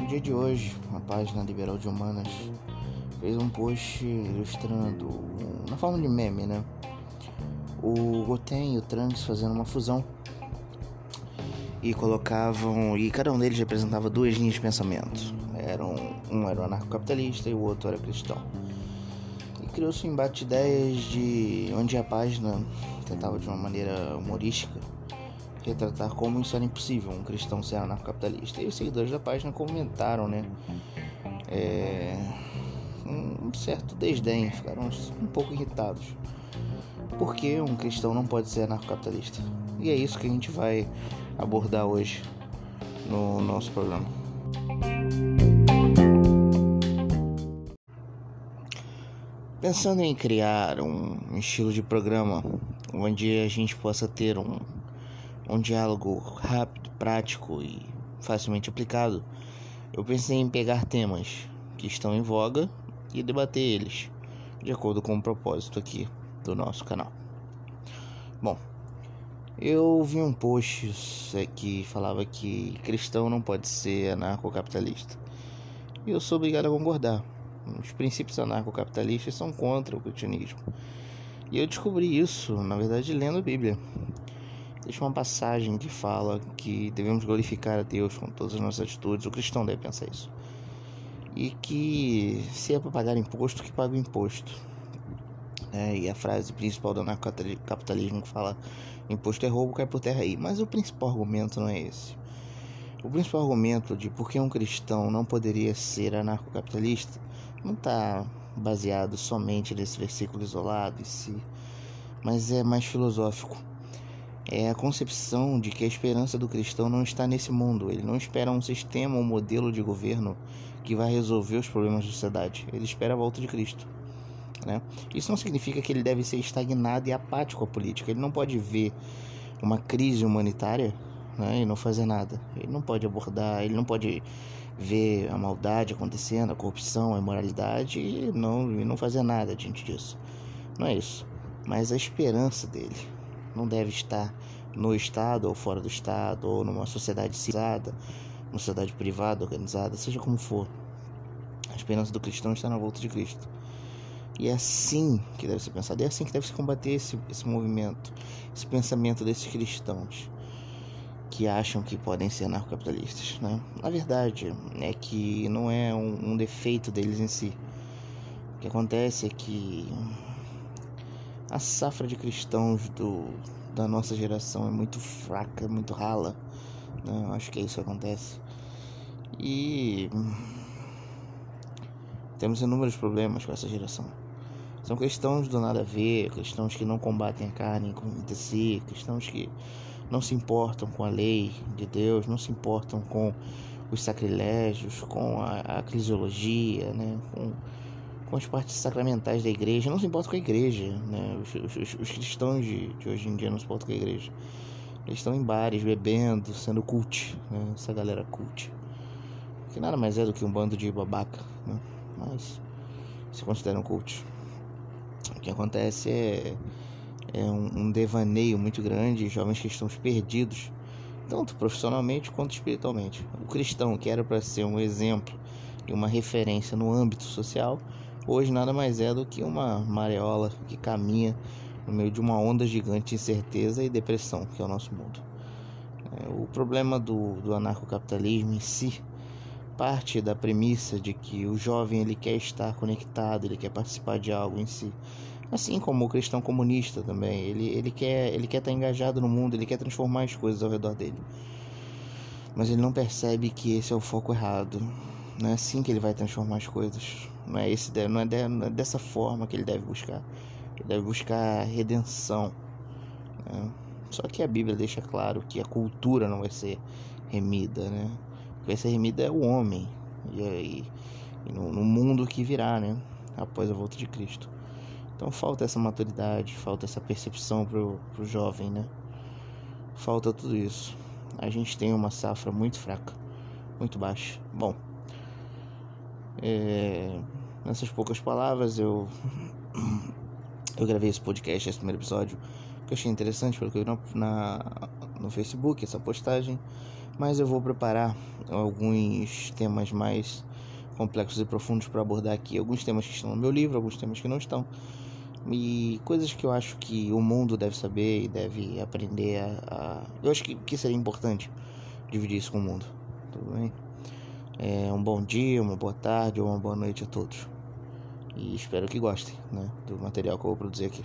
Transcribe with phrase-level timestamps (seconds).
[0.00, 2.28] No dia de hoje, a página Liberal de Humanas
[3.20, 5.20] fez um post ilustrando,
[5.68, 6.64] na forma de meme, né?
[7.82, 10.02] O Goten e o Trunks fazendo uma fusão
[11.82, 15.34] e colocavam e cada um deles representava duas linhas de pensamento.
[15.54, 15.96] Eram
[16.30, 18.38] um era o anarcocapitalista e o outro era cristão.
[19.62, 22.58] E criou-se um embate de ideias de onde a página
[23.04, 24.80] tentava de uma maneira humorística
[25.70, 28.62] retratar como isso era impossível, um cristão ser anarcocapitalista.
[28.62, 30.44] E os seguidores da página comentaram, né?
[31.48, 32.16] É,
[33.06, 34.88] um certo desdém, ficaram
[35.20, 36.14] um pouco irritados.
[37.18, 39.42] Por que um cristão não pode ser anarcocapitalista?
[39.80, 40.88] E é isso que a gente vai
[41.38, 42.22] abordar hoje
[43.08, 44.06] no nosso programa.
[49.60, 52.44] Pensando em criar um estilo de programa
[52.92, 54.58] onde a gente possa ter um,
[55.48, 57.80] um diálogo rápido, prático e
[58.20, 59.24] facilmente aplicado,
[59.92, 62.68] eu pensei em pegar temas que estão em voga
[63.12, 64.10] e debater eles,
[64.62, 66.08] de acordo com o propósito aqui
[66.42, 67.12] do nosso canal.
[68.42, 68.58] Bom,
[69.58, 70.92] eu vi um post
[71.54, 75.16] que falava que cristão não pode ser anarcocapitalista.
[76.06, 77.24] E eu sou obrigado a concordar.
[77.80, 80.58] Os princípios anarcocapitalistas são contra o cristianismo.
[81.50, 83.78] E eu descobri isso, na verdade, lendo a Bíblia.
[84.84, 89.24] Deixa uma passagem que fala que devemos glorificar a Deus com todas as nossas atitudes.
[89.24, 90.30] O cristão deve pensar isso.
[91.34, 94.52] E que se é para pagar imposto, que pague o imposto.
[95.72, 98.56] É, e a frase principal do anarcocapitalismo que fala
[99.08, 100.36] imposto é roubo, cai por terra aí.
[100.36, 102.14] Mas o principal argumento não é esse.
[103.02, 107.18] O principal argumento de por que um cristão não poderia ser anarcocapitalista
[107.64, 111.36] não está baseado somente nesse versículo isolado em si,
[112.22, 113.56] mas é mais filosófico.
[114.50, 117.90] É a concepção de que a esperança do cristão não está nesse mundo.
[117.90, 120.36] Ele não espera um sistema ou um modelo de governo
[120.82, 122.66] que vai resolver os problemas da sociedade.
[122.72, 123.86] Ele espera a volta de Cristo.
[124.66, 124.82] Né?
[125.14, 128.10] Isso não significa que ele deve ser estagnado e apático à política.
[128.10, 128.92] Ele não pode ver
[129.62, 130.94] uma crise humanitária
[131.38, 132.38] né, e não fazer nada.
[132.54, 134.22] Ele não pode abordar, ele não pode
[134.78, 139.84] ver a maldade acontecendo, a corrupção, a imoralidade e não, e não fazer nada diante
[139.84, 140.18] disso.
[140.78, 141.26] Não é isso.
[141.66, 143.13] Mas a esperança dele
[143.54, 144.32] não deve estar
[144.74, 147.94] no Estado ou fora do Estado, ou numa sociedade civilizada,
[148.46, 150.66] numa sociedade privada, organizada, seja como for.
[151.72, 153.48] A esperança do cristão está na volta de Cristo.
[154.38, 157.46] E é assim que deve ser pensado, é assim que deve se combater esse, esse
[157.46, 158.12] movimento,
[158.54, 160.28] esse pensamento desses cristãos
[161.30, 163.38] que acham que podem ser anarcocapitalistas.
[163.40, 163.60] Né?
[163.82, 167.52] Na verdade, é que não é um, um defeito deles em si.
[168.56, 169.88] O que acontece é que
[171.50, 173.24] a safra de cristãos do,
[173.74, 176.34] da nossa geração é muito fraca, muito rala.
[177.04, 177.30] Né?
[177.32, 178.40] Acho que é isso que acontece.
[179.38, 180.10] E
[182.38, 184.04] temos inúmeros problemas com essa geração.
[184.82, 189.28] São cristãos do nada a ver, cristãos que não combatem a carne entre si, cristãos
[189.28, 189.48] que
[190.10, 193.32] não se importam com a lei de Deus, não se importam com
[193.90, 197.18] os sacrilégios, com a, a eclesiologia, né?
[197.32, 197.52] com,
[198.30, 200.90] com as partes sacramentais da igreja, não se importam com a igreja.
[201.08, 201.38] Né?
[201.42, 204.32] Os, os, os cristãos de, de, hoje em dia não se importam com a igreja.
[205.06, 207.72] Eles estão em bares, bebendo, sendo cult, né?
[207.74, 208.72] essa galera cult.
[209.72, 211.78] Que nada mais é do que um bando de babaca, né?
[212.16, 212.60] mas
[213.32, 214.24] se consideram cult.
[215.36, 216.56] O que acontece é
[217.34, 220.70] é um, um devaneio muito grande, jovens estão perdidos,
[221.28, 223.26] tanto profissionalmente quanto espiritualmente.
[223.42, 225.34] O cristão, que era para ser um exemplo
[225.86, 227.80] e uma referência no âmbito social,
[228.26, 231.36] hoje nada mais é do que uma mareola que caminha
[231.86, 235.20] no meio de uma onda gigante de incerteza e depressão, que é o nosso mundo.
[236.16, 239.02] É, o problema do, do anarcocapitalismo em si
[239.76, 244.32] parte da premissa de que o jovem ele quer estar conectado, ele quer participar de
[244.32, 244.92] algo em si.
[245.50, 249.54] Assim como o cristão comunista também, ele, ele, quer, ele quer estar engajado no mundo,
[249.54, 251.18] ele quer transformar as coisas ao redor dele.
[252.56, 254.80] Mas ele não percebe que esse é o foco errado.
[255.40, 257.28] Não é assim que ele vai transformar as coisas.
[257.46, 260.22] Não é, esse, não é, de, não é dessa forma que ele deve buscar.
[260.76, 262.52] Ele deve buscar redenção.
[263.44, 263.70] Né?
[264.10, 266.78] Só que a Bíblia deixa claro que a cultura não vai ser
[267.28, 268.08] remida, né?
[268.58, 269.88] O que vai ser remida é o homem.
[270.32, 270.84] E, e,
[271.46, 272.96] e no, no mundo que virá, né?
[273.36, 274.48] Após a volta de Cristo.
[275.16, 278.84] Então falta essa maturidade, falta essa percepção pro, pro jovem, né?
[279.94, 280.96] Falta tudo isso.
[281.38, 283.12] A gente tem uma safra muito fraca,
[283.78, 284.40] muito baixa.
[284.52, 284.74] Bom,
[286.42, 287.18] é,
[287.64, 289.08] nessas poucas palavras eu
[290.76, 292.36] eu gravei esse podcast, esse primeiro episódio,
[292.86, 294.88] que eu achei interessante porque na, na,
[295.20, 296.58] no Facebook essa postagem,
[297.18, 298.16] mas eu vou preparar
[298.50, 300.44] alguns temas mais
[300.96, 302.58] complexos e profundos para abordar aqui.
[302.58, 304.66] Alguns temas que estão no meu livro, alguns temas que não estão.
[305.50, 309.74] E coisas que eu acho que o mundo deve saber e deve aprender a.
[309.74, 310.02] a...
[310.22, 311.50] Eu acho que, que seria importante
[312.10, 312.86] dividir isso com o mundo.
[313.30, 313.72] Tudo bem?
[314.58, 317.48] É, um bom dia, uma boa tarde ou uma boa noite a todos.
[318.36, 321.04] E espero que gostem né, do material que eu vou produzir aqui.